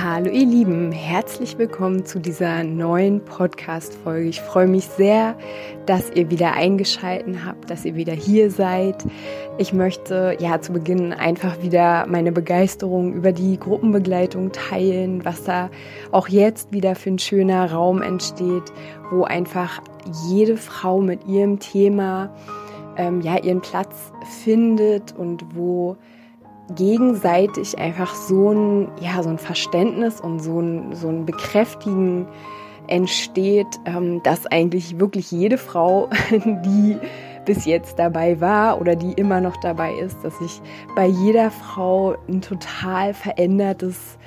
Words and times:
Hallo 0.00 0.30
ihr 0.30 0.46
Lieben, 0.46 0.92
herzlich 0.92 1.58
willkommen 1.58 2.06
zu 2.06 2.20
dieser 2.20 2.62
neuen 2.62 3.24
Podcast-Folge. 3.24 4.28
Ich 4.28 4.40
freue 4.40 4.68
mich 4.68 4.84
sehr, 4.84 5.36
dass 5.86 6.12
ihr 6.12 6.30
wieder 6.30 6.52
eingeschaltet 6.52 7.44
habt, 7.44 7.68
dass 7.68 7.84
ihr 7.84 7.96
wieder 7.96 8.12
hier 8.12 8.52
seid. 8.52 9.04
Ich 9.58 9.72
möchte 9.72 10.36
ja 10.38 10.60
zu 10.60 10.72
Beginn 10.72 11.12
einfach 11.12 11.60
wieder 11.62 12.06
meine 12.06 12.30
Begeisterung 12.30 13.12
über 13.12 13.32
die 13.32 13.58
Gruppenbegleitung 13.58 14.52
teilen, 14.52 15.24
was 15.24 15.42
da 15.42 15.68
auch 16.12 16.28
jetzt 16.28 16.70
wieder 16.70 16.94
für 16.94 17.10
ein 17.10 17.18
schöner 17.18 17.72
Raum 17.72 18.00
entsteht, 18.00 18.72
wo 19.10 19.24
einfach 19.24 19.82
jede 20.28 20.56
Frau 20.56 21.00
mit 21.00 21.26
ihrem 21.26 21.58
Thema 21.58 22.32
ähm, 22.96 23.20
ja 23.20 23.36
ihren 23.36 23.62
Platz 23.62 24.12
findet 24.44 25.12
und 25.16 25.56
wo 25.56 25.96
gegenseitig 26.74 27.78
einfach 27.78 28.14
so 28.14 28.52
ein, 28.52 28.88
ja, 29.00 29.22
so 29.22 29.28
ein 29.28 29.38
Verständnis 29.38 30.20
und 30.20 30.40
so 30.40 30.60
ein, 30.60 30.94
so 30.94 31.08
ein 31.08 31.26
Bekräftigen 31.26 32.26
entsteht, 32.86 33.66
ähm, 33.84 34.22
dass 34.22 34.46
eigentlich 34.46 34.98
wirklich 34.98 35.30
jede 35.30 35.58
Frau, 35.58 36.08
die 36.30 36.98
bis 37.44 37.64
jetzt 37.64 37.98
dabei 37.98 38.40
war 38.40 38.80
oder 38.80 38.94
die 38.94 39.12
immer 39.12 39.40
noch 39.40 39.56
dabei 39.56 39.94
ist, 39.94 40.22
dass 40.22 40.34
ich 40.40 40.60
bei 40.94 41.06
jeder 41.06 41.50
Frau 41.50 42.14
ein 42.28 42.42
total 42.42 43.14
verändertes 43.14 44.18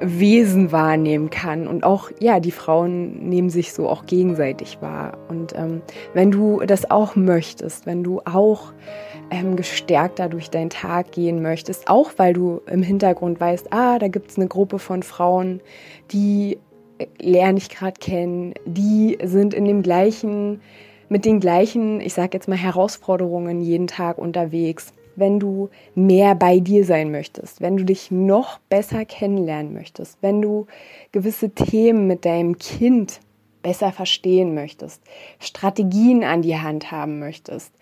Wesen 0.00 0.72
wahrnehmen 0.72 1.30
kann. 1.30 1.66
Und 1.66 1.84
auch, 1.84 2.10
ja, 2.20 2.40
die 2.40 2.50
Frauen 2.50 3.28
nehmen 3.28 3.50
sich 3.50 3.72
so 3.72 3.88
auch 3.88 4.06
gegenseitig 4.06 4.80
wahr. 4.80 5.18
Und 5.28 5.54
ähm, 5.56 5.82
wenn 6.14 6.30
du 6.30 6.60
das 6.60 6.90
auch 6.90 7.16
möchtest, 7.16 7.86
wenn 7.86 8.02
du 8.02 8.20
auch 8.24 8.72
ähm, 9.30 9.56
gestärkter 9.56 10.28
durch 10.28 10.50
deinen 10.50 10.70
Tag 10.70 11.12
gehen 11.12 11.42
möchtest, 11.42 11.88
auch 11.88 12.12
weil 12.16 12.32
du 12.32 12.60
im 12.66 12.82
Hintergrund 12.82 13.40
weißt, 13.40 13.72
ah, 13.72 13.98
da 13.98 14.08
gibt 14.08 14.30
es 14.30 14.36
eine 14.36 14.48
Gruppe 14.48 14.78
von 14.78 15.02
Frauen, 15.02 15.60
die 16.10 16.58
äh, 16.98 17.06
lerne 17.18 17.58
ich 17.58 17.68
gerade 17.68 17.98
kennen, 17.98 18.54
die 18.64 19.18
sind 19.22 19.54
in 19.54 19.64
dem 19.64 19.82
gleichen, 19.82 20.60
mit 21.08 21.24
den 21.24 21.40
gleichen, 21.40 22.00
ich 22.00 22.14
sage 22.14 22.30
jetzt 22.34 22.48
mal, 22.48 22.56
Herausforderungen 22.58 23.60
jeden 23.60 23.86
Tag 23.86 24.18
unterwegs. 24.18 24.92
Wenn 25.18 25.40
du 25.40 25.68
mehr 25.94 26.34
bei 26.34 26.60
dir 26.60 26.84
sein 26.84 27.10
möchtest, 27.10 27.60
wenn 27.60 27.76
du 27.76 27.84
dich 27.84 28.10
noch 28.10 28.58
besser 28.68 29.04
kennenlernen 29.04 29.72
möchtest, 29.72 30.18
wenn 30.20 30.40
du 30.40 30.66
gewisse 31.12 31.50
Themen 31.50 32.06
mit 32.06 32.24
deinem 32.24 32.58
Kind 32.58 33.20
besser 33.62 33.92
verstehen 33.92 34.54
möchtest, 34.54 35.02
Strategien 35.40 36.24
an 36.24 36.42
die 36.42 36.56
Hand 36.56 36.90
haben 36.90 37.18
möchtest, 37.18 37.74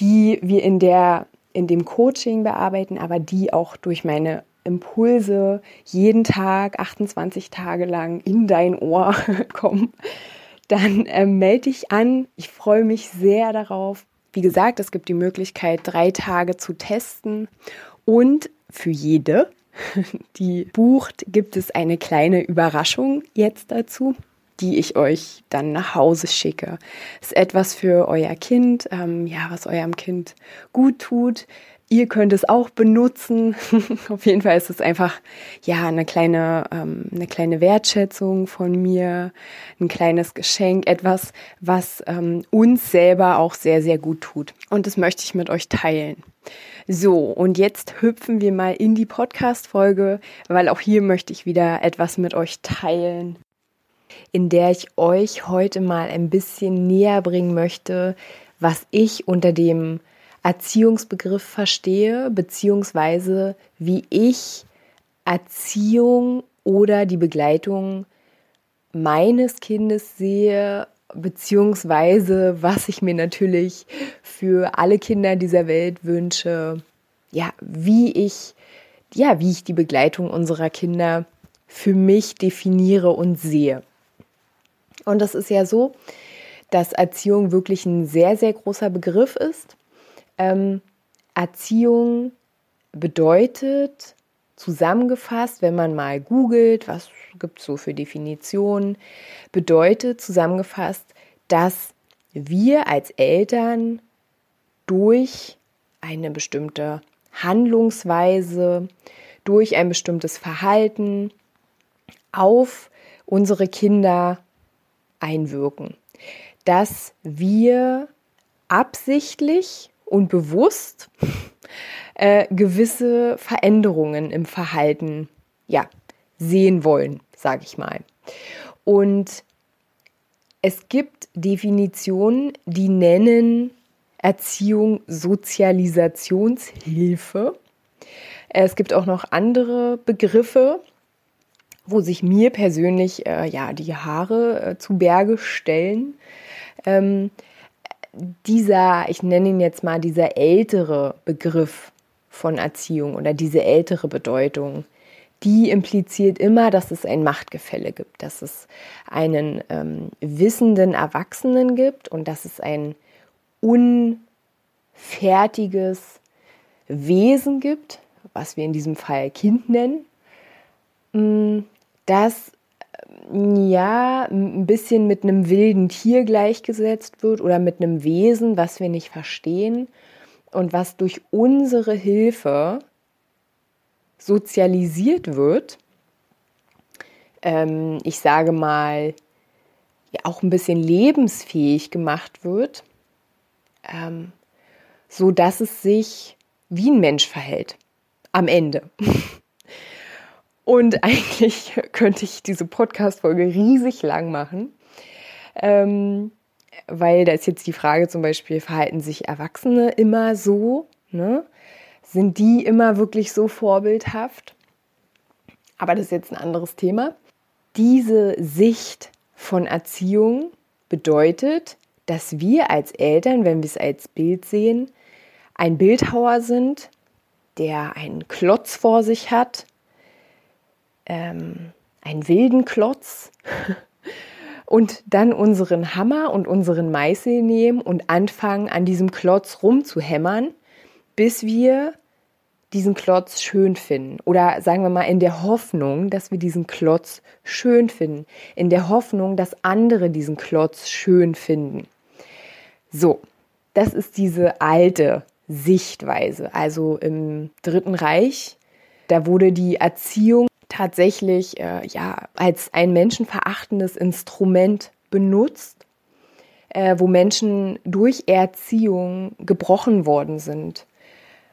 die 0.00 0.38
wir 0.42 0.62
in, 0.62 0.78
der, 0.78 1.26
in 1.52 1.66
dem 1.66 1.84
Coaching 1.84 2.44
bearbeiten, 2.44 2.98
aber 2.98 3.18
die 3.18 3.52
auch 3.52 3.76
durch 3.76 4.04
meine 4.04 4.44
Impulse 4.64 5.62
jeden 5.84 6.24
Tag, 6.24 6.78
28 6.78 7.50
Tage 7.50 7.86
lang 7.86 8.20
in 8.20 8.46
dein 8.46 8.78
Ohr 8.78 9.14
kommen, 9.52 9.92
dann 10.68 11.06
äh, 11.06 11.26
melde 11.26 11.62
dich 11.62 11.90
an. 11.90 12.28
Ich 12.36 12.48
freue 12.48 12.84
mich 12.84 13.08
sehr 13.08 13.52
darauf. 13.52 14.06
Wie 14.32 14.40
gesagt, 14.40 14.80
es 14.80 14.90
gibt 14.90 15.08
die 15.08 15.14
Möglichkeit, 15.14 15.80
drei 15.84 16.10
Tage 16.10 16.56
zu 16.56 16.72
testen 16.72 17.48
und 18.04 18.50
für 18.70 18.90
jede, 18.90 19.50
die 20.36 20.64
bucht, 20.72 21.24
gibt 21.28 21.56
es 21.56 21.70
eine 21.70 21.98
kleine 21.98 22.42
Überraschung 22.42 23.22
jetzt 23.34 23.70
dazu 23.70 24.14
die 24.60 24.78
ich 24.78 24.96
euch 24.96 25.44
dann 25.50 25.72
nach 25.72 25.94
Hause 25.94 26.26
schicke. 26.26 26.78
ist 27.20 27.36
etwas 27.36 27.74
für 27.74 28.08
euer 28.08 28.34
Kind, 28.34 28.88
ähm, 28.90 29.26
ja, 29.26 29.48
was 29.50 29.66
eurem 29.66 29.96
Kind 29.96 30.34
gut 30.72 30.98
tut. 30.98 31.46
Ihr 31.90 32.06
könnt 32.06 32.34
es 32.34 32.46
auch 32.46 32.68
benutzen. 32.68 33.56
Auf 34.10 34.26
jeden 34.26 34.42
Fall 34.42 34.58
ist 34.58 34.68
es 34.68 34.80
einfach 34.80 35.20
ja 35.64 35.86
eine 35.86 36.04
kleine 36.04 36.64
ähm, 36.70 37.06
eine 37.10 37.26
kleine 37.26 37.60
Wertschätzung 37.62 38.46
von 38.46 38.72
mir, 38.72 39.32
ein 39.80 39.88
kleines 39.88 40.34
Geschenk, 40.34 40.86
etwas, 40.86 41.32
was 41.60 42.02
ähm, 42.06 42.44
uns 42.50 42.90
selber 42.90 43.38
auch 43.38 43.54
sehr 43.54 43.80
sehr 43.80 43.96
gut 43.96 44.20
tut. 44.20 44.52
Und 44.68 44.86
das 44.86 44.98
möchte 44.98 45.24
ich 45.24 45.34
mit 45.34 45.48
euch 45.48 45.68
teilen. 45.68 46.22
So, 46.86 47.18
und 47.18 47.58
jetzt 47.58 48.00
hüpfen 48.00 48.40
wir 48.40 48.52
mal 48.52 48.74
in 48.74 48.94
die 48.94 49.06
Podcast-Folge, 49.06 50.20
weil 50.48 50.68
auch 50.68 50.80
hier 50.80 51.02
möchte 51.02 51.32
ich 51.32 51.44
wieder 51.46 51.82
etwas 51.82 52.16
mit 52.16 52.34
euch 52.34 52.60
teilen, 52.60 53.38
in 54.32 54.48
der 54.48 54.70
ich 54.70 54.88
euch 54.96 55.48
heute 55.48 55.80
mal 55.80 56.08
ein 56.08 56.30
bisschen 56.30 56.86
näher 56.86 57.20
bringen 57.22 57.54
möchte, 57.54 58.16
was 58.60 58.86
ich 58.90 59.28
unter 59.28 59.52
dem 59.52 60.00
Erziehungsbegriff 60.48 61.42
verstehe, 61.42 62.30
beziehungsweise 62.30 63.54
wie 63.78 64.04
ich 64.08 64.64
Erziehung 65.26 66.42
oder 66.64 67.04
die 67.04 67.18
Begleitung 67.18 68.06
meines 68.94 69.60
Kindes 69.60 70.16
sehe, 70.16 70.86
beziehungsweise 71.14 72.62
was 72.62 72.88
ich 72.88 73.02
mir 73.02 73.12
natürlich 73.12 73.86
für 74.22 74.78
alle 74.78 74.98
Kinder 74.98 75.36
dieser 75.36 75.66
Welt 75.66 76.02
wünsche, 76.02 76.82
ja, 77.30 77.50
wie 77.60 78.10
ich, 78.12 78.54
ja, 79.12 79.40
wie 79.40 79.50
ich 79.50 79.64
die 79.64 79.74
Begleitung 79.74 80.30
unserer 80.30 80.70
Kinder 80.70 81.26
für 81.66 81.92
mich 81.92 82.36
definiere 82.36 83.10
und 83.10 83.38
sehe. 83.38 83.82
Und 85.04 85.18
das 85.20 85.34
ist 85.34 85.50
ja 85.50 85.66
so, 85.66 85.92
dass 86.70 86.94
Erziehung 86.94 87.52
wirklich 87.52 87.84
ein 87.84 88.06
sehr, 88.06 88.38
sehr 88.38 88.54
großer 88.54 88.88
Begriff 88.88 89.36
ist. 89.36 89.76
Ähm, 90.38 90.80
Erziehung 91.34 92.32
bedeutet 92.92 94.14
zusammengefasst, 94.56 95.62
wenn 95.62 95.74
man 95.74 95.94
mal 95.94 96.20
googelt, 96.20 96.88
was 96.88 97.10
gibt 97.38 97.60
es 97.60 97.64
so 97.64 97.76
für 97.76 97.94
Definitionen, 97.94 98.98
bedeutet 99.52 100.20
zusammengefasst, 100.20 101.04
dass 101.46 101.94
wir 102.32 102.88
als 102.88 103.10
Eltern 103.10 104.02
durch 104.86 105.56
eine 106.00 106.30
bestimmte 106.30 107.02
Handlungsweise, 107.32 108.88
durch 109.44 109.76
ein 109.76 109.88
bestimmtes 109.88 110.38
Verhalten 110.38 111.32
auf 112.32 112.90
unsere 113.26 113.68
Kinder 113.68 114.38
einwirken. 115.20 115.96
Dass 116.64 117.12
wir 117.22 118.08
absichtlich 118.68 119.90
und 120.08 120.28
bewusst 120.28 121.10
äh, 122.14 122.46
gewisse 122.50 123.36
Veränderungen 123.38 124.30
im 124.30 124.44
Verhalten 124.44 125.28
ja, 125.66 125.88
sehen 126.38 126.84
wollen, 126.84 127.20
sage 127.36 127.62
ich 127.64 127.78
mal. 127.78 128.00
Und 128.84 129.44
es 130.62 130.88
gibt 130.88 131.28
Definitionen, 131.34 132.52
die 132.66 132.88
nennen 132.88 133.70
Erziehung 134.18 135.00
Sozialisationshilfe. 135.06 137.58
Es 138.48 138.74
gibt 138.74 138.92
auch 138.92 139.06
noch 139.06 139.26
andere 139.30 140.00
Begriffe, 140.04 140.80
wo 141.86 142.00
sich 142.00 142.20
mir 142.22 142.50
persönlich 142.50 143.26
äh, 143.26 143.46
ja 143.46 143.72
die 143.72 143.94
Haare 143.94 144.62
äh, 144.62 144.76
zu 144.78 144.98
Berge 144.98 145.38
stellen. 145.38 146.14
Ähm, 146.84 147.30
dieser, 148.12 149.08
ich 149.08 149.22
nenne 149.22 149.50
ihn 149.50 149.60
jetzt 149.60 149.84
mal 149.84 150.00
dieser 150.00 150.36
ältere 150.36 151.14
Begriff 151.24 151.92
von 152.30 152.58
Erziehung 152.58 153.14
oder 153.14 153.34
diese 153.34 153.62
ältere 153.62 154.08
Bedeutung, 154.08 154.84
die 155.44 155.70
impliziert 155.70 156.38
immer, 156.38 156.70
dass 156.70 156.90
es 156.90 157.04
ein 157.06 157.22
Machtgefälle 157.22 157.92
gibt, 157.92 158.22
dass 158.22 158.42
es 158.42 158.66
einen 159.08 159.62
ähm, 159.68 160.08
wissenden 160.20 160.94
Erwachsenen 160.94 161.76
gibt 161.76 162.08
und 162.08 162.26
dass 162.26 162.44
es 162.44 162.58
ein 162.60 162.96
unfertiges 163.60 164.20
Wesen 166.88 167.60
gibt, 167.60 168.00
was 168.32 168.56
wir 168.56 168.64
in 168.64 168.72
diesem 168.72 168.96
Fall 168.96 169.30
Kind 169.30 169.68
nennen, 169.68 170.04
mm, 171.12 171.60
das 172.06 172.50
ja 173.32 174.26
ein 174.30 174.66
bisschen 174.66 175.06
mit 175.06 175.22
einem 175.22 175.48
wilden 175.48 175.88
Tier 175.88 176.24
gleichgesetzt 176.24 177.22
wird 177.22 177.40
oder 177.40 177.58
mit 177.58 177.80
einem 177.80 178.02
Wesen, 178.02 178.56
was 178.56 178.80
wir 178.80 178.88
nicht 178.88 179.10
verstehen 179.10 179.88
und 180.50 180.72
was 180.72 180.96
durch 180.96 181.20
unsere 181.30 181.94
Hilfe 181.94 182.80
sozialisiert 184.18 185.36
wird. 185.36 185.78
Ähm, 187.42 187.98
ich 188.02 188.18
sage 188.18 188.52
mal, 188.52 189.14
ja 190.10 190.20
auch 190.24 190.42
ein 190.42 190.50
bisschen 190.50 190.82
lebensfähig 190.82 191.90
gemacht 191.90 192.44
wird, 192.44 192.82
ähm, 193.84 194.32
so 195.08 195.30
dass 195.30 195.60
es 195.60 195.82
sich 195.82 196.36
wie 196.68 196.90
ein 196.90 197.00
Mensch 197.00 197.26
verhält 197.26 197.76
am 198.32 198.48
Ende. 198.48 198.90
Und 200.68 201.02
eigentlich 201.02 201.80
könnte 201.92 202.26
ich 202.26 202.42
diese 202.42 202.66
Podcast-Folge 202.66 203.46
riesig 203.46 204.02
lang 204.02 204.30
machen, 204.30 204.74
ähm, 205.56 206.30
weil 206.86 207.24
da 207.24 207.32
ist 207.32 207.46
jetzt 207.46 207.66
die 207.66 207.72
Frage 207.72 208.06
zum 208.06 208.20
Beispiel, 208.20 208.60
verhalten 208.60 209.00
sich 209.00 209.28
Erwachsene 209.28 209.92
immer 209.92 210.36
so? 210.36 210.86
Ne? 211.10 211.46
Sind 212.02 212.36
die 212.36 212.66
immer 212.66 212.98
wirklich 212.98 213.32
so 213.32 213.48
vorbildhaft? 213.48 214.54
Aber 215.78 215.94
das 215.94 216.04
ist 216.04 216.12
jetzt 216.12 216.32
ein 216.32 216.36
anderes 216.36 216.76
Thema. 216.76 217.14
Diese 217.76 218.36
Sicht 218.38 219.10
von 219.34 219.64
Erziehung 219.64 220.50
bedeutet, 220.90 221.78
dass 222.04 222.40
wir 222.40 222.70
als 222.70 222.92
Eltern, 222.92 223.46
wenn 223.46 223.62
wir 223.62 223.70
es 223.70 223.78
als 223.78 224.06
Bild 224.06 224.44
sehen, 224.44 224.90
ein 225.54 225.78
Bildhauer 225.78 226.42
sind, 226.42 226.90
der 227.56 227.96
einen 227.96 228.28
Klotz 228.28 228.76
vor 228.76 229.02
sich 229.02 229.30
hat, 229.30 229.64
ähm, 231.08 231.72
einen 232.02 232.28
wilden 232.28 232.64
Klotz, 232.64 233.32
und 234.68 235.02
dann 235.06 235.32
unseren 235.32 235.94
Hammer 235.94 236.30
und 236.30 236.46
unseren 236.46 236.90
Meißel 236.90 237.42
nehmen 237.42 237.80
und 237.80 238.10
anfangen, 238.10 238.68
an 238.68 238.84
diesem 238.84 239.10
Klotz 239.10 239.62
rumzuhämmern, 239.62 240.50
bis 241.16 241.42
wir 241.42 241.94
diesen 242.74 242.92
Klotz 242.92 243.40
schön 243.40 243.76
finden. 243.76 244.18
Oder 244.26 244.60
sagen 244.60 244.82
wir 244.82 244.90
mal 244.90 245.04
in 245.04 245.20
der 245.20 245.42
Hoffnung, 245.42 246.10
dass 246.10 246.30
wir 246.30 246.38
diesen 246.38 246.66
Klotz 246.66 247.22
schön 247.44 247.88
finden. 247.88 248.26
In 248.56 248.68
der 248.68 248.90
Hoffnung, 248.90 249.36
dass 249.36 249.56
andere 249.64 250.10
diesen 250.10 250.36
Klotz 250.36 250.90
schön 250.90 251.34
finden. 251.34 251.86
So, 252.92 253.22
das 253.72 253.94
ist 253.94 254.18
diese 254.18 254.60
alte 254.60 255.22
Sichtweise. 255.48 256.54
Also 256.54 256.98
im 256.98 257.48
Dritten 257.62 257.94
Reich, 257.94 258.58
da 259.06 259.24
wurde 259.24 259.52
die 259.52 259.76
Erziehung 259.76 260.46
tatsächlich 260.68 261.58
äh, 261.60 261.86
ja, 261.86 262.28
als 262.34 262.72
ein 262.72 262.92
menschenverachtendes 262.92 263.96
Instrument 263.96 264.92
benutzt, 265.10 265.86
äh, 266.70 266.96
wo 266.98 267.06
Menschen 267.06 267.78
durch 267.84 268.24
Erziehung 268.26 269.32
gebrochen 269.38 270.06
worden 270.06 270.38
sind. 270.38 270.86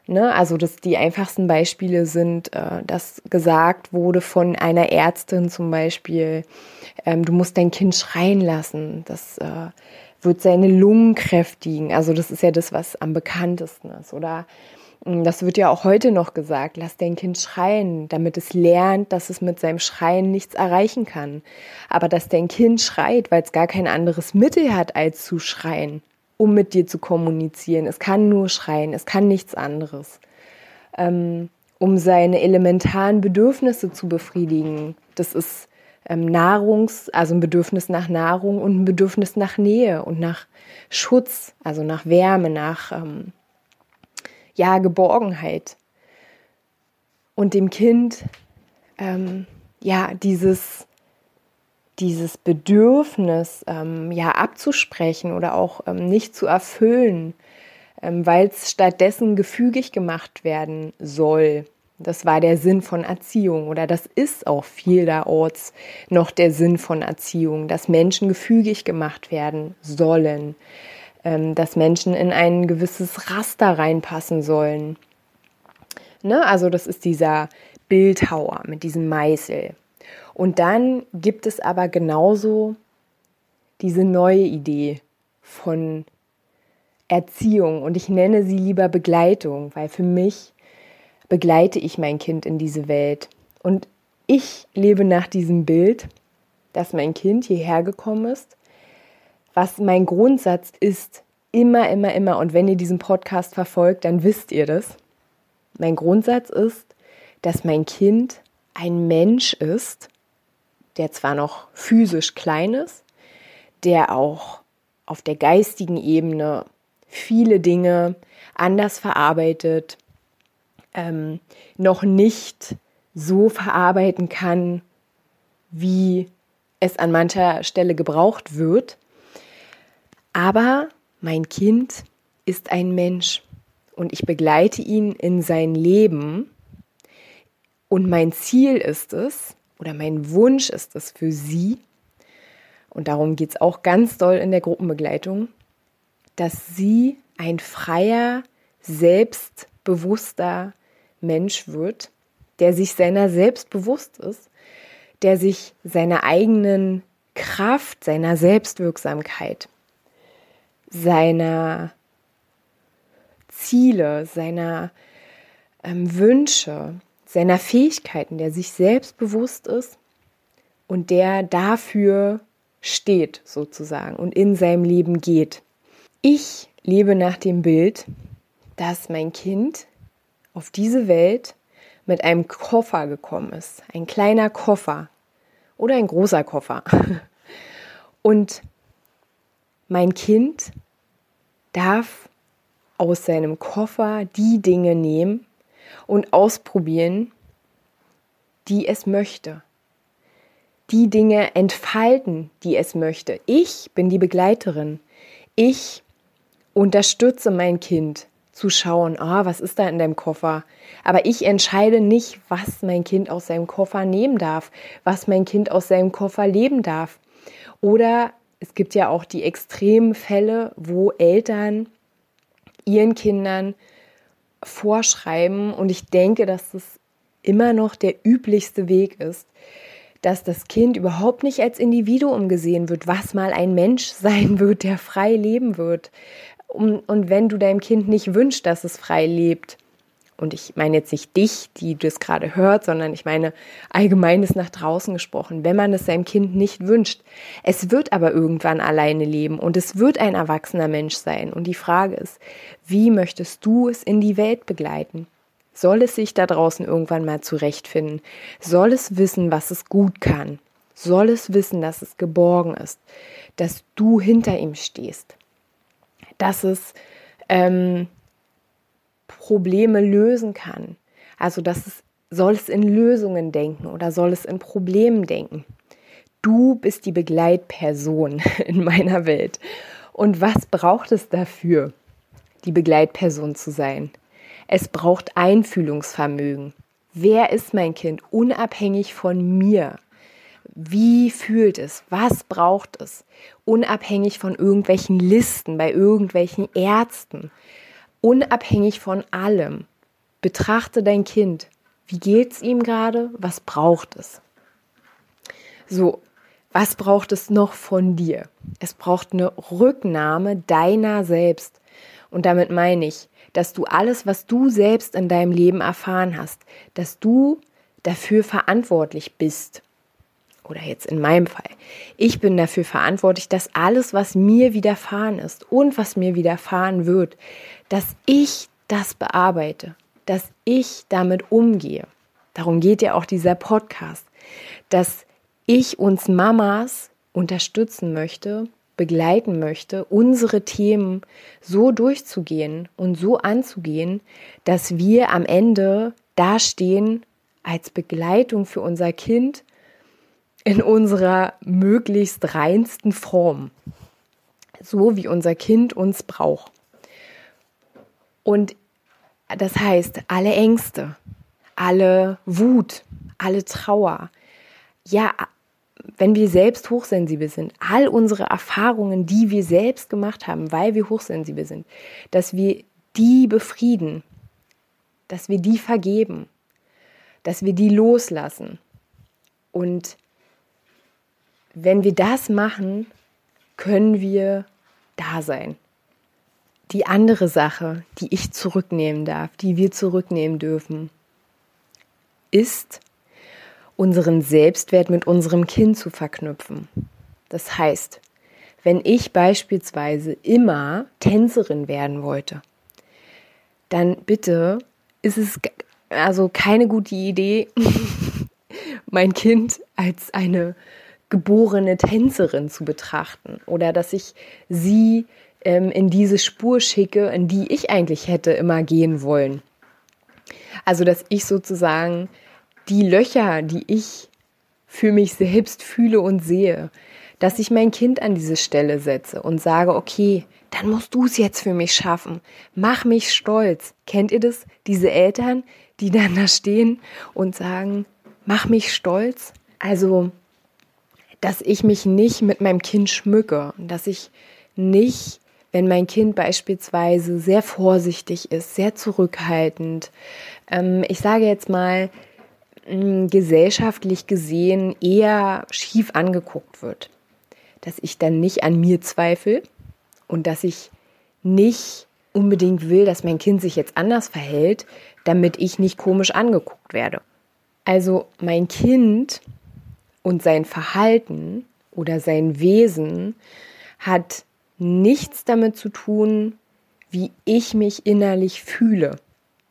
Ne? 0.08 0.34
Also 0.34 0.58
das, 0.58 0.76
die 0.76 0.98
einfachsten 0.98 1.48
Beispiele 1.48 2.06
sind, 2.06 2.54
äh, 2.54 2.84
dass 2.86 3.22
gesagt 3.30 3.92
wurde 3.92 4.22
von 4.22 4.56
einer 4.56 4.92
Ärztin 4.92 5.50
zum 5.50 5.72
Beispiel, 5.72 6.44
ähm, 7.06 7.26
du 7.26 7.34
musst 7.34 7.58
dein 7.58 7.72
Kind 7.72 7.96
schreien 7.96 8.42
lassen. 8.42 9.04
Das 9.08 9.38
äh, 9.40 9.70
wird 10.22 10.42
seine 10.42 10.68
Lungen 10.68 11.16
kräftigen. 11.16 11.94
Also 11.94 12.14
das 12.14 12.32
ist 12.32 12.44
ja 12.44 12.52
das, 12.52 12.72
was 12.72 12.96
am 13.02 13.14
bekanntesten 13.14 13.92
ist. 13.92 14.14
Oder 14.14 14.46
das 15.06 15.44
wird 15.44 15.58
ja 15.58 15.70
auch 15.70 15.84
heute 15.84 16.12
noch 16.12 16.34
gesagt, 16.34 16.78
lass 16.78 16.98
dein 16.98 17.16
Kind 17.16 17.38
schreien, 17.38 18.10
damit 18.10 18.38
es 18.38 18.54
lernt, 18.54 19.14
dass 19.14 19.30
es 19.30 19.40
mit 19.40 19.60
seinem 19.60 19.80
Schreien 19.80 20.32
nichts 20.32 20.56
erreichen 20.56 21.06
kann. 21.06 21.44
Aber 21.90 22.10
dass 22.10 22.28
dein 22.28 22.48
Kind 22.48 22.82
schreit, 22.82 23.30
weil 23.30 23.44
es 23.44 23.52
gar 23.52 23.68
kein 23.68 23.88
anderes 23.88 24.34
Mittel 24.34 24.76
hat, 24.76 24.96
als 24.96 25.24
zu 25.24 25.40
schreien 25.40 26.02
um 26.38 26.54
mit 26.54 26.74
dir 26.74 26.86
zu 26.86 26.98
kommunizieren. 26.98 27.86
Es 27.88 28.00
kann 28.00 28.30
nur 28.30 28.50
schreien, 28.50 28.94
es 28.94 29.06
kann 29.06 29.28
nichts 29.28 29.56
anderes. 29.56 30.20
Ähm, 30.98 31.50
um 31.78 31.98
seine 31.98 32.42
elementaren 32.42 33.22
Bedürfnisse 33.22 33.92
zu 33.92 34.08
befriedigen. 34.08 34.96
Das 35.16 35.34
ist 35.34 35.68
ähm, 36.08 36.26
Nahrungs-, 36.26 37.10
also 37.12 37.36
ein 37.36 37.42
Bedürfnis 37.42 37.90
nach 37.90 38.08
Nahrung 38.08 38.62
und 38.62 38.82
ein 38.82 38.86
Bedürfnis 38.86 39.36
nach 39.36 39.58
Nähe 39.58 40.04
und 40.04 40.20
nach 40.20 40.46
Schutz, 40.90 41.54
also 41.64 41.84
nach 41.84 42.06
Wärme, 42.06 42.50
nach 42.50 42.92
ähm, 42.92 43.34
ja, 44.56 44.80
Geborgenheit. 44.80 45.78
Und 47.36 47.54
dem 47.54 47.70
Kind 47.70 48.24
ähm, 48.98 49.46
ja 49.82 50.14
dieses 50.14 50.88
dieses 52.00 52.38
Bedürfnis 52.38 53.64
ähm, 53.68 54.12
ja 54.12 54.32
abzusprechen 54.32 55.32
oder 55.32 55.56
auch 55.56 55.82
ähm, 55.88 56.08
nicht 56.08 56.36
zu 56.36 56.46
erfüllen, 56.46 57.34
ähm, 58.02 58.26
weil 58.26 58.48
es 58.48 58.72
stattdessen 58.72 59.36
gefügig 59.36 59.92
gemacht 59.92 60.44
werden 60.44 60.94
soll. 61.00 61.66
Das 61.98 62.26
war 62.26 62.42
der 62.42 62.58
Sinn 62.58 62.82
von 62.82 63.06
Erziehung 63.06 63.70
oder 63.70 63.88
das 63.88 64.06
ist 64.16 64.48
auch 64.48 64.66
vielerorts 64.66 65.72
noch 66.10 66.32
der 66.32 66.52
Sinn 66.52 66.78
von 66.78 67.02
Erziehung, 67.02 67.70
dass 67.70 67.88
Menschen 67.88 68.28
gefügig 68.28 68.84
gemacht 68.84 69.32
werden 69.32 69.76
sollen, 69.82 70.56
dass 71.26 71.76
Menschen 71.76 72.14
in 72.14 72.32
ein 72.32 72.68
gewisses 72.68 73.32
Raster 73.32 73.80
reinpassen 73.80 74.44
sollen. 74.44 74.96
Ne? 76.22 76.46
Also 76.46 76.70
das 76.70 76.86
ist 76.86 77.04
dieser 77.04 77.50
Bildhauer 77.90 78.62
mit 78.68 78.84
diesem 78.84 79.10
Meißel. 79.10 79.74
Und 80.36 80.60
dann 80.60 81.04
gibt 81.14 81.48
es 81.48 81.60
aber 81.60 81.88
genauso 81.88 82.76
diese 83.82 84.04
neue 84.04 84.44
Idee 84.44 85.02
von 85.42 86.06
Erziehung 87.08 87.82
und 87.82 87.98
ich 87.98 88.10
nenne 88.10 88.44
sie 88.44 88.58
lieber 88.58 88.88
Begleitung, 88.88 89.72
weil 89.76 89.90
für 89.90 90.04
mich 90.04 90.54
begleite 91.28 91.80
ich 91.80 91.98
mein 91.98 92.20
Kind 92.20 92.46
in 92.46 92.58
diese 92.60 92.88
Welt. 92.88 93.30
Und 93.64 93.88
ich 94.28 94.68
lebe 94.74 95.04
nach 95.04 95.28
diesem 95.28 95.66
Bild, 95.66 96.08
dass 96.74 96.94
mein 96.94 97.14
Kind 97.14 97.46
hierher 97.46 97.82
gekommen 97.82 98.26
ist, 98.26 98.58
was 99.56 99.80
mein 99.80 100.06
Grundsatz 100.06 100.72
ist, 100.80 101.24
immer, 101.52 101.90
immer, 101.90 102.14
immer, 102.14 102.38
und 102.38 102.54
wenn 102.54 102.68
ihr 102.68 102.76
diesen 102.76 103.00
Podcast 103.00 103.56
verfolgt, 103.56 104.06
dann 104.06 104.22
wisst 104.22 104.52
ihr 104.52 104.68
das. 104.68 104.98
Mein 105.80 105.96
Grundsatz 105.96 106.50
ist, 106.50 106.86
dass 107.42 107.64
mein 107.64 107.86
Kind 107.86 108.42
ein 108.74 109.08
Mensch 109.08 109.54
ist, 109.54 110.10
der 110.98 111.12
zwar 111.12 111.34
noch 111.34 111.68
physisch 111.74 112.36
klein 112.36 112.74
ist, 112.74 113.04
der 113.84 114.14
auch 114.16 114.62
auf 115.06 115.22
der 115.22 115.36
geistigen 115.36 115.98
Ebene 115.98 116.66
viele 117.08 117.60
Dinge 117.60 118.16
anders 118.56 119.00
verarbeitet, 119.00 119.98
ähm, 120.94 121.40
noch 121.78 122.04
nicht 122.04 122.76
so 123.14 123.50
verarbeiten 123.50 124.28
kann, 124.28 124.82
wie 125.72 126.28
es 126.80 126.98
an 126.98 127.12
mancher 127.12 127.64
Stelle 127.64 127.96
gebraucht 127.96 128.58
wird. 128.58 128.98
Aber 130.36 130.90
mein 131.22 131.48
Kind 131.48 132.04
ist 132.44 132.70
ein 132.70 132.94
Mensch 132.94 133.42
und 133.96 134.12
ich 134.12 134.26
begleite 134.26 134.82
ihn 134.82 135.14
in 135.14 135.42
sein 135.42 135.74
Leben. 135.74 136.50
Und 137.88 138.10
mein 138.10 138.34
Ziel 138.34 138.76
ist 138.76 139.14
es, 139.14 139.56
oder 139.80 139.94
mein 139.94 140.32
Wunsch 140.32 140.70
ist 140.70 140.94
es 140.98 141.12
für 141.12 141.32
Sie, 141.32 141.78
und 142.90 143.08
darum 143.08 143.38
geht 143.38 143.52
es 143.52 143.62
auch 143.62 143.82
ganz 143.82 144.18
doll 144.18 144.36
in 144.36 144.52
der 144.52 144.60
Gruppenbegleitung, 144.60 145.48
dass 146.36 146.76
sie 146.76 147.18
ein 147.38 147.60
freier, 147.60 148.44
selbstbewusster 148.82 150.74
Mensch 151.22 151.70
wird, 151.70 152.12
der 152.60 152.74
sich 152.74 152.94
seiner 152.94 153.30
selbst 153.30 153.70
bewusst 153.70 154.18
ist, 154.20 154.50
der 155.22 155.38
sich 155.38 155.74
seiner 155.86 156.26
eigenen 156.26 157.04
Kraft, 157.36 158.04
seiner 158.04 158.38
Selbstwirksamkeit, 158.38 159.70
seiner 161.04 161.92
Ziele, 163.50 164.26
seiner 164.26 164.92
ähm, 165.84 166.18
Wünsche, 166.18 166.96
seiner 167.26 167.58
Fähigkeiten, 167.58 168.38
der 168.38 168.52
sich 168.52 168.72
selbst 168.72 169.18
bewusst 169.18 169.68
ist 169.68 169.98
und 170.88 171.10
der 171.10 171.44
dafür 171.44 172.40
steht 172.82 173.42
sozusagen 173.44 174.16
und 174.16 174.36
in 174.36 174.56
seinem 174.56 174.84
Leben 174.84 175.20
geht. 175.22 175.64
Ich 176.22 176.70
lebe 176.84 177.16
nach 177.16 177.38
dem 177.38 177.62
Bild, 177.62 178.06
dass 178.76 179.10
mein 179.10 179.34
Kind 179.34 179.88
auf 180.54 180.70
diese 180.70 181.08
Welt 181.08 181.56
mit 182.06 182.24
einem 182.24 182.48
Koffer 182.48 183.08
gekommen 183.08 183.52
ist. 183.54 183.84
Ein 183.94 184.06
kleiner 184.06 184.50
Koffer 184.50 185.10
oder 185.78 185.96
ein 185.96 186.08
großer 186.08 186.44
Koffer. 186.44 186.84
Und 188.22 188.62
mein 189.88 190.14
Kind 190.14 190.72
darf 191.76 192.30
aus 192.98 193.26
seinem 193.26 193.60
Koffer 193.60 194.26
die 194.36 194.62
Dinge 194.62 194.96
nehmen, 194.96 195.46
und 196.08 196.34
ausprobieren, 196.34 197.32
die 198.68 198.88
es 198.88 199.06
möchte. 199.06 199.62
Die 200.92 201.10
Dinge 201.10 201.56
entfalten, 201.56 202.52
die 202.64 202.76
es 202.76 202.96
möchte. 202.96 203.40
Ich 203.46 203.92
bin 203.96 204.10
die 204.10 204.18
Begleiterin. 204.20 205.00
Ich 205.56 206.04
unterstütze 206.74 207.50
mein 207.50 207.80
Kind 207.80 208.28
zu 208.52 208.70
schauen, 208.70 209.20
ah, 209.20 209.46
was 209.46 209.60
ist 209.60 209.80
da 209.80 209.90
in 209.90 210.00
deinem 210.00 210.16
Koffer? 210.16 210.64
Aber 211.04 211.26
ich 211.26 211.46
entscheide 211.46 212.00
nicht, 212.00 212.40
was 212.48 212.84
mein 212.84 213.04
Kind 213.04 213.30
aus 213.30 213.48
seinem 213.48 213.68
Koffer 213.68 214.06
nehmen 214.06 214.38
darf, 214.38 214.72
was 215.04 215.28
mein 215.28 215.44
Kind 215.44 215.72
aus 215.72 215.88
seinem 215.88 216.12
Koffer 216.12 216.48
leben 216.48 216.82
darf. 216.82 217.20
Oder 217.82 218.32
es 218.66 218.74
gibt 218.74 218.96
ja 218.96 219.10
auch 219.10 219.26
die 219.26 219.44
extremen 219.44 220.16
Fälle, 220.16 220.72
wo 220.76 221.12
Eltern 221.12 221.88
ihren 222.84 223.14
Kindern 223.14 223.76
vorschreiben, 224.64 225.72
und 225.72 225.90
ich 225.90 226.08
denke, 226.08 226.48
dass 226.48 226.72
das 226.72 226.84
immer 227.44 227.74
noch 227.74 227.96
der 227.96 228.16
üblichste 228.24 228.90
Weg 228.90 229.20
ist, 229.22 229.48
dass 230.24 230.44
das 230.44 230.68
Kind 230.68 230.98
überhaupt 230.98 231.44
nicht 231.44 231.60
als 231.60 231.78
Individuum 231.78 232.50
gesehen 232.50 232.90
wird, 232.90 233.06
was 233.06 233.36
mal 233.36 233.54
ein 233.54 233.76
Mensch 233.76 234.06
sein 234.22 234.60
wird, 234.60 234.82
der 234.82 234.98
frei 234.98 235.36
leben 235.36 235.78
wird. 235.78 236.10
Und 236.68 237.30
wenn 237.30 237.48
du 237.48 237.58
deinem 237.58 237.80
Kind 237.80 238.08
nicht 238.08 238.34
wünschst, 238.34 238.66
dass 238.66 238.84
es 238.84 238.98
frei 238.98 239.28
lebt, 239.28 239.78
und 240.38 240.54
ich 240.54 240.74
meine 240.76 240.98
jetzt 240.98 241.12
nicht 241.12 241.36
dich, 241.38 241.70
die 241.78 241.96
das 241.96 242.20
gerade 242.20 242.56
hört, 242.56 242.84
sondern 242.84 243.14
ich 243.14 243.24
meine 243.24 243.54
allgemeines 243.90 244.54
nach 244.54 244.70
draußen 244.70 245.14
gesprochen, 245.14 245.64
wenn 245.64 245.76
man 245.76 245.94
es 245.94 246.06
seinem 246.06 246.26
Kind 246.26 246.56
nicht 246.56 246.86
wünscht. 246.86 247.22
Es 247.64 247.90
wird 247.90 248.12
aber 248.12 248.32
irgendwann 248.32 248.82
alleine 248.82 249.24
leben 249.24 249.60
und 249.60 249.78
es 249.78 249.98
wird 249.98 250.18
ein 250.18 250.36
erwachsener 250.36 250.90
Mensch 250.90 251.16
sein. 251.16 251.54
Und 251.54 251.66
die 251.66 251.74
Frage 251.74 252.16
ist, 252.16 252.40
wie 252.86 253.12
möchtest 253.12 253.66
du 253.66 253.88
es 253.88 254.04
in 254.04 254.20
die 254.20 254.36
Welt 254.36 254.66
begleiten? 254.66 255.28
Soll 255.74 256.02
es 256.04 256.16
sich 256.16 256.34
da 256.34 256.48
draußen 256.48 256.86
irgendwann 256.86 257.26
mal 257.26 257.42
zurechtfinden? 257.42 258.22
Soll 258.60 258.92
es 258.94 259.18
wissen, 259.18 259.52
was 259.52 259.72
es 259.72 259.86
gut 259.86 260.20
kann? 260.20 260.60
Soll 260.94 261.30
es 261.30 261.54
wissen, 261.54 261.82
dass 261.82 262.02
es 262.02 262.18
geborgen 262.18 262.74
ist? 262.74 263.00
Dass 263.58 263.84
du 263.96 264.20
hinter 264.20 264.58
ihm 264.58 264.76
stehst? 264.76 265.36
Dass 266.38 266.64
es 266.64 266.94
ähm, 267.50 268.08
Probleme 269.28 270.02
lösen 270.02 270.54
kann? 270.54 270.96
Also, 271.38 271.62
dass 271.62 271.88
es 271.88 272.04
soll 272.32 272.54
es 272.54 272.70
in 272.70 272.84
Lösungen 272.84 273.52
denken 273.52 273.88
oder 273.88 274.12
soll 274.12 274.34
es 274.34 274.46
in 274.46 274.60
Problemen 274.60 275.26
denken? 275.26 275.66
Du 276.42 276.76
bist 276.76 277.06
die 277.06 277.12
Begleitperson 277.12 278.42
in 278.66 278.84
meiner 278.84 279.26
Welt. 279.26 279.60
Und 280.14 280.42
was 280.42 280.66
braucht 280.66 281.12
es 281.12 281.30
dafür, 281.30 281.94
die 282.66 282.72
Begleitperson 282.72 283.56
zu 283.56 283.72
sein? 283.72 284.12
Es 284.68 284.88
braucht 284.88 285.36
Einfühlungsvermögen. 285.36 286.74
Wer 287.14 287.52
ist 287.52 287.74
mein 287.74 287.94
Kind 287.94 288.22
unabhängig 288.32 289.14
von 289.14 289.58
mir? 289.58 289.98
Wie 290.74 291.30
fühlt 291.30 291.78
es? 291.78 292.04
Was 292.10 292.44
braucht 292.44 293.02
es? 293.02 293.24
Unabhängig 293.64 294.40
von 294.40 294.56
irgendwelchen 294.56 295.20
Listen, 295.20 295.78
bei 295.78 295.92
irgendwelchen 295.92 296.68
Ärzten. 296.74 297.52
Unabhängig 298.26 299.02
von 299.02 299.24
allem. 299.30 299.86
Betrachte 300.42 301.04
dein 301.04 301.26
Kind. 301.26 301.70
Wie 302.08 302.18
geht 302.18 302.54
es 302.54 302.64
ihm 302.64 302.82
gerade? 302.82 303.30
Was 303.38 303.60
braucht 303.60 304.16
es? 304.16 304.42
So, 305.88 306.24
was 306.72 306.96
braucht 306.96 307.32
es 307.32 307.52
noch 307.52 307.74
von 307.74 308.16
dir? 308.16 308.50
Es 308.80 308.96
braucht 308.96 309.34
eine 309.34 309.54
Rücknahme 309.70 310.56
deiner 310.56 311.24
selbst. 311.24 311.80
Und 312.32 312.48
damit 312.48 312.72
meine 312.72 313.06
ich, 313.06 313.30
dass 313.54 313.74
du 313.74 313.84
alles, 313.84 314.26
was 314.26 314.48
du 314.48 314.70
selbst 314.70 315.14
in 315.14 315.30
deinem 315.30 315.52
Leben 315.52 315.82
erfahren 315.82 316.36
hast, 316.36 316.64
dass 316.96 317.20
du 317.20 317.62
dafür 318.02 318.44
verantwortlich 318.44 319.36
bist. 319.38 319.84
Oder 320.68 320.82
jetzt 320.82 321.06
in 321.06 321.22
meinem 321.22 321.48
Fall. 321.48 321.70
Ich 322.18 322.40
bin 322.40 322.58
dafür 322.58 322.84
verantwortlich, 322.84 323.48
dass 323.48 323.74
alles, 323.76 324.14
was 324.14 324.36
mir 324.36 324.74
widerfahren 324.74 325.40
ist 325.40 325.72
und 325.72 325.98
was 325.98 326.16
mir 326.16 326.36
widerfahren 326.36 327.06
wird, 327.06 327.38
dass 327.90 328.16
ich 328.26 328.68
das 328.88 329.14
bearbeite, 329.14 329.96
dass 330.26 330.50
ich 330.64 331.04
damit 331.10 331.52
umgehe. 331.52 332.08
Darum 332.54 332.80
geht 332.80 333.02
ja 333.02 333.14
auch 333.14 333.26
dieser 333.26 333.54
Podcast, 333.54 334.26
dass 334.90 335.26
ich 335.66 336.00
uns 336.00 336.28
Mamas 336.28 337.12
unterstützen 337.34 338.14
möchte, 338.14 338.68
begleiten 338.98 339.60
möchte, 339.60 340.06
unsere 340.06 340.62
Themen 340.62 341.22
so 341.62 341.92
durchzugehen 341.92 342.88
und 342.96 343.16
so 343.16 343.38
anzugehen, 343.38 344.22
dass 344.64 344.98
wir 344.98 345.32
am 345.32 345.46
Ende 345.46 346.14
dastehen 346.36 347.26
als 347.62 347.90
Begleitung 347.90 348.66
für 348.66 348.82
unser 348.82 349.12
Kind 349.12 349.64
in 350.66 350.82
unserer 350.82 351.54
möglichst 351.62 352.56
reinsten 352.56 353.14
Form, 353.14 353.72
so 354.82 355.16
wie 355.16 355.28
unser 355.28 355.56
Kind 355.56 355.94
uns 355.94 356.24
braucht. 356.24 356.72
Und 358.44 358.76
das 359.58 359.78
heißt, 359.78 360.24
alle 360.28 360.54
Ängste, 360.54 361.16
alle 361.76 362.40
Wut, 362.46 363.04
alle 363.38 363.64
Trauer, 363.64 364.32
ja, 365.08 365.34
wenn 366.18 366.34
wir 366.34 366.50
selbst 366.50 366.90
hochsensibel 366.90 367.48
sind, 367.48 367.74
all 367.80 368.08
unsere 368.08 368.44
Erfahrungen, 368.44 369.28
die 369.28 369.52
wir 369.52 369.64
selbst 369.64 370.10
gemacht 370.10 370.48
haben, 370.48 370.72
weil 370.72 370.96
wir 370.96 371.10
hochsensibel 371.10 371.66
sind, 371.66 371.86
dass 372.32 372.54
wir 372.54 372.84
die 373.18 373.48
befrieden, 373.48 374.24
dass 375.28 375.48
wir 375.48 375.60
die 375.60 375.78
vergeben, 375.78 376.50
dass 377.44 377.64
wir 377.64 377.74
die 377.74 377.90
loslassen. 377.90 378.80
Und 379.72 380.18
wenn 381.76 382.04
wir 382.04 382.14
das 382.14 382.50
machen, 382.50 383.06
können 383.78 384.20
wir 384.22 384.66
da 385.18 385.42
sein. 385.42 385.76
Die 386.92 387.06
andere 387.06 387.48
Sache, 387.48 388.04
die 388.20 388.34
ich 388.34 388.52
zurücknehmen 388.52 389.26
darf, 389.26 389.56
die 389.58 389.76
wir 389.78 389.92
zurücknehmen 389.92 390.60
dürfen, 390.60 391.10
ist, 392.52 393.02
unseren 393.98 394.42
Selbstwert 394.42 395.10
mit 395.10 395.28
unserem 395.28 395.68
Kind 395.68 395.98
zu 395.98 396.10
verknüpfen. 396.10 396.88
Das 397.50 397.78
heißt, 397.78 398.22
wenn 398.84 399.02
ich 399.04 399.32
beispielsweise 399.32 400.34
immer 400.44 401.06
Tänzerin 401.20 401.88
werden 401.88 402.24
wollte, 402.24 402.62
dann 403.90 404.18
bitte 404.26 404.80
ist 405.22 405.38
es 405.38 405.60
also 406.10 406.50
keine 406.52 406.88
gute 406.88 407.16
Idee, 407.16 407.68
mein 409.10 409.34
Kind 409.34 409.82
als 409.96 410.34
eine 410.34 410.76
geborene 411.36 411.98
Tänzerin 411.98 412.70
zu 412.70 412.86
betrachten 412.86 413.60
oder 413.66 413.92
dass 413.92 414.14
ich 414.14 414.36
sie 414.70 415.26
ähm, 415.66 415.92
in 415.92 416.10
diese 416.10 416.38
Spur 416.38 416.80
schicke, 416.80 417.28
in 417.28 417.50
die 417.50 417.74
ich 417.74 417.90
eigentlich 417.90 418.30
hätte 418.30 418.54
immer 418.54 418.84
gehen 418.84 419.22
wollen. 419.22 419.62
Also 420.86 421.04
dass 421.04 421.26
ich 421.28 421.44
sozusagen 421.44 422.30
die 422.88 423.02
Löcher, 423.02 423.64
die 423.64 423.84
ich 423.88 424.30
für 424.88 425.12
mich 425.12 425.34
selbst 425.34 425.84
fühle 425.84 426.22
und 426.22 426.40
sehe, 426.40 426.90
dass 427.40 427.60
ich 427.60 427.70
mein 427.70 427.92
Kind 427.92 428.22
an 428.22 428.34
diese 428.34 428.56
Stelle 428.56 429.00
setze 429.00 429.42
und 429.42 429.62
sage, 429.62 429.94
okay, 429.94 430.46
dann 430.70 430.90
musst 430.90 431.14
du 431.16 431.26
es 431.26 431.36
jetzt 431.36 431.60
für 431.60 431.74
mich 431.74 431.94
schaffen. 431.94 432.40
Mach 432.76 433.04
mich 433.04 433.34
stolz. 433.34 433.94
Kennt 434.08 434.32
ihr 434.32 434.40
das? 434.40 434.66
Diese 434.88 435.12
Eltern, 435.12 435.66
die 436.00 436.12
dann 436.12 436.34
da 436.34 436.48
stehen 436.48 437.02
und 437.34 437.58
sagen, 437.58 438.06
mach 438.46 438.70
mich 438.70 438.94
stolz. 438.94 439.52
Also, 439.80 440.32
dass 441.46 441.62
ich 441.62 441.84
mich 441.84 442.08
nicht 442.08 442.42
mit 442.42 442.60
meinem 442.60 442.82
Kind 442.82 443.08
schmücke, 443.08 443.72
dass 443.78 444.08
ich 444.08 444.32
nicht, 444.76 445.40
wenn 445.72 445.88
mein 445.88 446.08
Kind 446.08 446.34
beispielsweise 446.34 447.38
sehr 447.38 447.62
vorsichtig 447.62 448.52
ist, 448.52 448.74
sehr 448.74 448.96
zurückhaltend, 448.96 450.10
ähm, 450.72 451.06
ich 451.08 451.20
sage 451.20 451.46
jetzt 451.46 451.70
mal, 451.70 452.10
gesellschaftlich 452.88 454.26
gesehen 454.26 454.96
eher 455.02 455.68
schief 455.70 456.12
angeguckt 456.16 456.82
wird. 456.82 457.12
Dass 457.82 458.00
ich 458.02 458.18
dann 458.18 458.40
nicht 458.40 458.64
an 458.64 458.80
mir 458.80 459.02
zweifle 459.02 459.62
und 460.28 460.48
dass 460.48 460.64
ich 460.64 460.90
nicht 461.44 462.08
unbedingt 462.34 462.90
will, 462.90 463.06
dass 463.06 463.24
mein 463.24 463.38
Kind 463.38 463.62
sich 463.62 463.76
jetzt 463.76 463.98
anders 463.98 464.30
verhält, 464.30 464.88
damit 465.26 465.58
ich 465.60 465.78
nicht 465.78 466.00
komisch 466.00 466.32
angeguckt 466.32 466.94
werde. 466.94 467.22
Also 467.86 468.26
mein 468.42 468.68
Kind 468.68 469.42
und 470.26 470.44
sein 470.44 470.66
Verhalten 470.66 471.66
oder 471.92 472.20
sein 472.20 472.60
Wesen 472.60 473.36
hat 474.00 474.44
nichts 474.78 475.46
damit 475.46 475.78
zu 475.78 475.90
tun, 475.90 476.58
wie 477.10 477.32
ich 477.46 477.74
mich 477.74 478.06
innerlich 478.06 478.62
fühle 478.64 479.18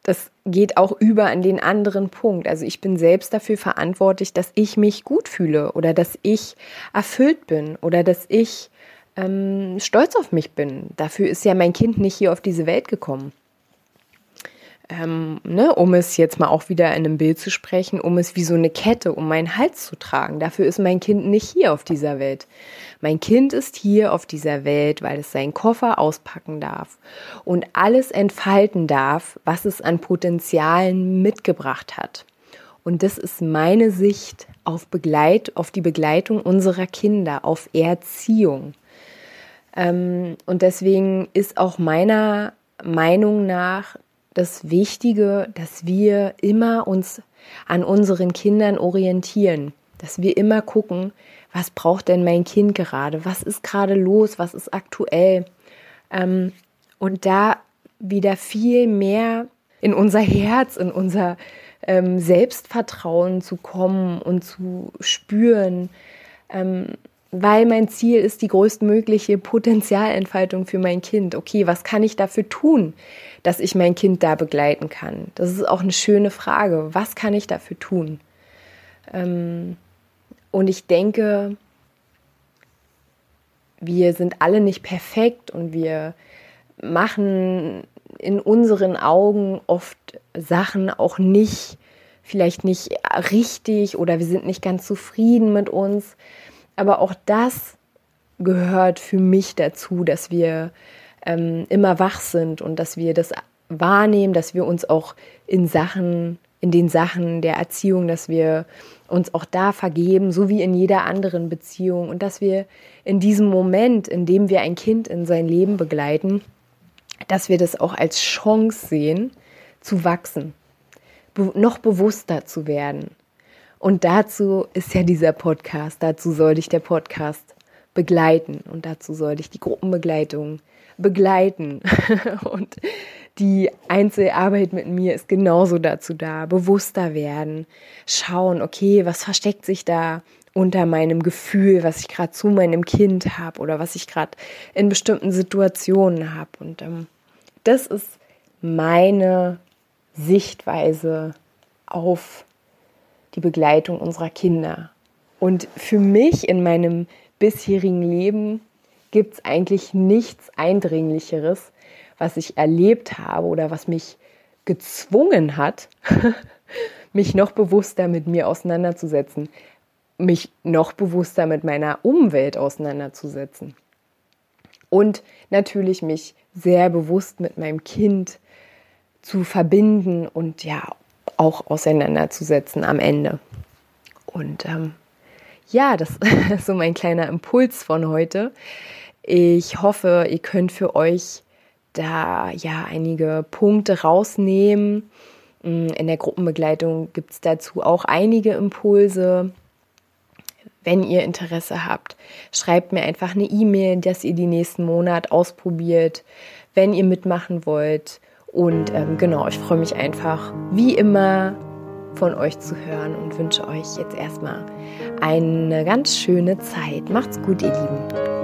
das 0.05 0.31
geht 0.45 0.77
auch 0.77 0.93
über 1.01 1.25
an 1.25 1.43
den 1.43 1.59
anderen 1.59 2.11
Punkt. 2.11 2.47
Also 2.47 2.65
ich 2.65 2.81
bin 2.81 2.99
selbst 2.99 3.33
dafür 3.33 3.57
verantwortlich, 3.57 4.35
dass 4.35 4.53
ich 4.55 4.77
mich 4.77 5.03
gut 5.03 5.29
fühle 5.29 5.73
oder 5.73 5.95
dass 5.95 6.19
ich 6.23 6.57
erfüllt 6.93 7.47
bin 7.47 7.77
oder 7.81 8.05
dass 8.05 8.27
ich 8.29 8.71
ähm, 9.17 9.81
stolz 9.81 10.15
auf 10.15 10.31
mich 10.31 10.53
bin. 10.53 10.89
Dafür 10.97 11.29
ist 11.29 11.45
ja 11.47 11.55
mein 11.55 11.73
Kind 11.73 11.97
nicht 11.99 12.17
hier 12.17 12.33
auf 12.33 12.43
diese 12.43 12.67
Welt 12.67 12.87
gekommen 12.87 13.33
ähm, 14.91 15.41
ne, 15.45 15.75
um 15.75 15.95
es 15.95 16.17
jetzt 16.17 16.39
mal 16.39 16.49
auch 16.49 16.69
wieder 16.69 16.89
in 16.89 17.05
einem 17.05 17.17
Bild 17.17 17.39
zu 17.39 17.51
sprechen, 17.51 18.01
um 18.01 18.19
es 18.19 18.37
wie 18.37 18.45
so 18.45 18.55
eine 18.55 18.69
Kette 18.69 19.15
um 19.15 19.29
meinen 19.29 19.57
Hals 19.57 19.87
zu 19.87 19.97
tragen. 19.97 20.41
Dafür 20.41 20.67
ist 20.67 20.79
mein 20.79 21.01
Kind 21.01 21.27
nicht 21.27 21.49
hier 21.49 21.73
auf 21.73 21.85
dieser 21.85 22.19
Welt. 22.19 22.47
Mein 23.01 23.19
Kind 23.19 23.53
ist 23.53 23.77
hier 23.77 24.13
auf 24.13 24.27
dieser 24.27 24.65
Welt, 24.65 25.01
weil 25.01 25.21
es 25.21 25.33
seinen 25.33 25.55
Koffer 25.55 25.99
auspacken 25.99 26.61
darf 26.61 26.99
und 27.45 27.67
alles 27.73 28.11
entfalten 28.11 28.87
darf, 28.87 29.39
was 29.45 29.65
es 29.65 29.81
an 29.81 30.01
Potenzialen 30.01 31.23
mitgebracht 31.23 31.97
hat. 31.97 32.27
Und 32.83 33.03
das 33.03 33.17
ist 33.17 33.41
meine 33.41 33.91
Sicht 33.91 34.47
auf 34.65 34.87
Begleit, 34.89 35.53
auf 35.57 35.71
die 35.71 35.81
Begleitung 35.81 36.43
unserer 36.43 36.87
Kinder, 36.87 37.47
auf 37.47 37.71
Erziehung. 37.73 38.75
Ähm, 39.75 40.37
und 40.45 40.61
deswegen 40.61 41.29
ist 41.33 41.57
auch 41.57 41.79
meiner 41.79 42.53
Meinung 42.83 43.47
nach 43.47 43.97
das 44.35 44.69
Wichtige, 44.71 45.49
dass 45.55 45.87
wir 45.87 46.35
immer 46.41 46.87
uns 46.87 47.23
an 47.67 47.85
unseren 47.85 48.33
Kindern 48.33 48.79
orientieren, 48.79 49.73
dass 49.99 50.21
wir 50.21 50.37
immer 50.37 50.61
gucken, 50.63 51.13
was 51.53 51.71
braucht 51.71 52.09
denn 52.09 52.25
mein 52.25 52.45
Kind 52.45 52.75
gerade, 52.75 53.25
was 53.25 53.43
ist 53.43 53.63
gerade 53.63 53.95
los, 53.95 54.39
was 54.39 54.55
ist 54.55 54.75
aktuell. 54.75 55.45
Ähm, 56.11 56.53
und 56.99 57.27
da 57.27 57.59
wieder 58.01 58.37
viel 58.37 58.87
mehr 58.89 59.47
in 59.81 59.95
unser 59.95 60.21
Herz, 60.21 60.77
in 60.77 60.91
unser 60.91 61.37
ähm, 61.87 62.19
Selbstvertrauen 62.19 63.41
zu 63.41 63.57
kommen 63.57 64.21
und 64.21 64.43
zu 64.43 64.93
spüren, 65.01 65.91
ähm, 66.49 66.87
weil 67.37 67.67
mein 67.67 67.89
Ziel 67.89 68.21
ist 68.21 68.43
die 68.43 68.49
größtmögliche 68.49 69.39
Potenzialentfaltung 69.39 70.67
für 70.67 70.79
mein 70.79 71.03
Kind. 71.03 71.35
Okay, 71.35 71.67
was 71.67 71.83
kann 71.83 72.05
ich 72.05 72.15
dafür 72.15 72.49
tun, 72.49 72.95
dass 73.43 73.59
ich 73.59 73.75
mein 73.75 73.97
Kind 73.97 74.23
da 74.23 74.37
begleiten 74.37 74.89
kann? 74.89 75.33
Das 75.35 75.51
ist 75.51 75.67
auch 75.67 75.81
eine 75.81 75.93
schöne 75.93 76.31
Frage. 76.31 76.91
Was 76.93 77.17
kann 77.17 77.35
ich 77.35 77.49
dafür 77.49 77.77
tun? 77.81 78.21
Ähm, 79.13 79.77
und 80.53 80.69
ich 80.69 80.87
denke, 80.87 81.57
wir 83.81 84.13
sind 84.13 84.37
alle 84.39 84.61
nicht 84.61 84.85
perfekt 84.85 85.51
und 85.51 85.73
wir 85.73 86.15
machen 86.81 87.83
in 88.21 88.39
unseren 88.39 88.97
Augen 88.97 89.61
oft 89.67 89.99
Sachen 90.39 90.89
auch 90.89 91.19
nicht, 91.19 91.79
vielleicht 92.23 92.63
nicht 92.63 92.91
richtig 93.33 93.99
oder 93.99 94.21
wir 94.21 94.27
sind 94.27 94.47
nicht 94.47 94.63
ganz 94.63 94.87
zufrieden 94.87 95.53
mit 95.53 95.69
uns. 95.69 96.17
Aber 96.77 96.99
auch 97.01 97.15
das 97.27 97.77
gehört 98.39 98.99
für 98.99 99.19
mich 99.19 99.55
dazu, 99.55 100.05
dass 100.05 100.31
wir 100.31 100.73
ähm, 101.25 101.67
immer 101.69 101.99
wach 101.99 102.21
sind 102.21 102.63
und 102.63 102.77
dass 102.77 102.97
wir 102.97 103.15
das 103.15 103.33
wahrnehmen, 103.69 104.35
dass 104.35 104.55
wir 104.55 104.67
uns 104.67 104.89
auch 104.89 105.15
in 105.47 105.67
Sachen, 105.67 106.39
in 106.61 106.71
den 106.71 106.89
Sachen 106.89 107.41
der 107.41 107.55
Erziehung, 107.55 108.09
dass 108.09 108.29
wir 108.29 108.67
uns 109.09 109.33
auch 109.35 109.45
da 109.45 109.73
vergeben, 109.73 110.33
so 110.33 110.49
wie 110.49 110.63
in 110.63 110.75
jeder 110.75 111.05
anderen 111.05 111.49
Beziehung. 111.49 112.09
Und 112.09 112.23
dass 112.23 112.41
wir 112.41 112.67
in 113.05 113.21
diesem 113.21 113.47
Moment, 113.47 114.09
in 114.09 114.27
dem 114.27 114.49
wir 114.49 114.61
ein 114.61 114.75
Kind 114.75 115.09
in 115.09 115.27
sein 115.27 115.47
Leben 115.47 115.77
begleiten, 115.77 116.43
dass 117.29 117.49
wir 117.49 117.59
das 117.59 117.79
auch 117.79 117.95
als 117.95 118.21
Chance 118.21 118.87
sehen, 118.87 119.31
zu 119.81 120.05
wachsen, 120.05 120.55
noch 121.55 121.79
bewusster 121.79 122.45
zu 122.45 122.67
werden, 122.67 123.11
und 123.85 124.03
dazu 124.03 124.67
ist 124.73 124.95
ja 124.95 125.03
dieser 125.03 125.33
Podcast, 125.33 126.03
dazu 126.03 126.33
soll 126.33 126.55
dich 126.55 126.71
der 126.71 126.79
Podcast 126.79 127.55
begleiten 127.93 128.65
und 128.73 128.87
dazu 128.87 129.13
soll 129.13 129.37
dich 129.37 129.51
die 129.51 129.61
Gruppenbegleitung 129.61 130.61
begleiten. 130.97 131.83
und 132.45 132.77
die 133.37 133.71
Einzelarbeit 133.89 134.73
mit 134.73 134.87
mir 134.87 135.13
ist 135.13 135.29
genauso 135.29 135.79
dazu 135.79 136.15
da, 136.15 136.47
bewusster 136.47 137.13
werden, 137.13 137.67
schauen, 138.07 138.63
okay, 138.63 139.05
was 139.05 139.23
versteckt 139.23 139.67
sich 139.67 139.85
da 139.85 140.23
unter 140.55 140.87
meinem 140.87 141.23
Gefühl, 141.23 141.83
was 141.83 142.01
ich 142.01 142.09
gerade 142.09 142.33
zu 142.33 142.47
meinem 142.47 142.87
Kind 142.87 143.37
habe 143.37 143.61
oder 143.61 143.79
was 143.79 143.97
ich 143.97 144.07
gerade 144.07 144.31
in 144.73 144.89
bestimmten 144.89 145.31
Situationen 145.31 146.35
habe. 146.35 146.49
Und 146.59 146.81
ähm, 146.81 147.07
das 147.65 147.87
ist 147.87 148.09
meine 148.63 149.59
Sichtweise 150.15 151.35
auf 151.85 152.47
die 153.35 153.41
Begleitung 153.41 154.01
unserer 154.01 154.31
Kinder. 154.31 154.91
Und 155.41 155.69
für 155.77 155.99
mich 155.99 156.49
in 156.49 156.63
meinem 156.63 157.07
bisherigen 157.39 158.03
Leben 158.03 158.61
gibt 159.11 159.35
es 159.35 159.45
eigentlich 159.45 159.95
nichts 159.95 160.51
Eindringlicheres, 160.57 161.73
was 162.19 162.37
ich 162.37 162.57
erlebt 162.57 163.19
habe 163.19 163.47
oder 163.47 163.71
was 163.71 163.89
mich 163.89 164.17
gezwungen 164.65 165.57
hat, 165.57 165.89
mich 167.13 167.35
noch 167.35 167.53
bewusster 167.53 168.09
mit 168.09 168.27
mir 168.27 168.49
auseinanderzusetzen, 168.49 169.49
mich 170.19 170.51
noch 170.63 170.93
bewusster 170.93 171.47
mit 171.47 171.65
meiner 171.65 171.99
Umwelt 172.03 172.57
auseinanderzusetzen. 172.57 173.75
Und 174.91 175.23
natürlich 175.51 176.03
mich 176.03 176.35
sehr 176.55 176.89
bewusst 176.89 177.41
mit 177.41 177.59
meinem 177.59 177.83
Kind 177.83 178.39
zu 179.23 179.43
verbinden 179.43 180.29
und 180.29 180.65
ja, 180.65 180.95
auch 181.39 181.67
auseinanderzusetzen 181.67 182.85
am 182.85 182.99
Ende. 182.99 183.39
Und 184.27 184.65
ähm, 184.67 184.95
ja, 185.71 185.97
das 185.97 186.11
ist 186.55 186.67
so 186.67 186.75
mein 186.75 186.95
kleiner 186.95 187.29
Impuls 187.29 187.83
von 187.83 188.09
heute. 188.09 188.53
Ich 189.23 189.81
hoffe, 189.81 190.27
ihr 190.29 190.39
könnt 190.39 190.73
für 190.73 190.95
euch 190.95 191.43
da 191.95 192.51
ja 192.51 192.87
einige 192.91 193.45
Punkte 193.51 194.03
rausnehmen. 194.03 195.11
Mm, 195.63 195.87
in 195.87 196.07
der 196.07 196.17
Gruppenbegleitung 196.17 197.09
gibt 197.13 197.31
es 197.31 197.41
dazu 197.41 197.83
auch 197.83 198.05
einige 198.05 198.53
Impulse. 198.53 199.53
Wenn 200.83 201.03
ihr 201.03 201.23
Interesse 201.23 201.87
habt, 201.87 202.17
schreibt 202.53 202.93
mir 202.93 203.03
einfach 203.03 203.35
eine 203.35 203.45
E-Mail, 203.45 203.97
dass 203.97 204.25
ihr 204.25 204.35
die 204.35 204.47
nächsten 204.47 204.85
Monate 204.85 205.33
ausprobiert. 205.33 206.23
Wenn 206.75 206.93
ihr 206.93 207.05
mitmachen 207.05 207.65
wollt, 207.65 208.21
und 208.55 208.95
ähm, 208.95 209.19
genau, 209.19 209.49
ich 209.49 209.59
freue 209.59 209.79
mich 209.79 209.95
einfach, 209.97 210.53
wie 210.71 210.95
immer, 210.95 211.55
von 212.15 212.35
euch 212.35 212.57
zu 212.61 212.77
hören 212.77 213.17
und 213.17 213.37
wünsche 213.37 213.67
euch 213.67 213.97
jetzt 213.99 214.17
erstmal 214.17 214.65
eine 215.21 215.85
ganz 215.85 216.17
schöne 216.17 216.57
Zeit. 216.59 217.11
Macht's 217.11 217.43
gut, 217.43 217.61
ihr 217.63 217.73
Lieben. 217.73 218.44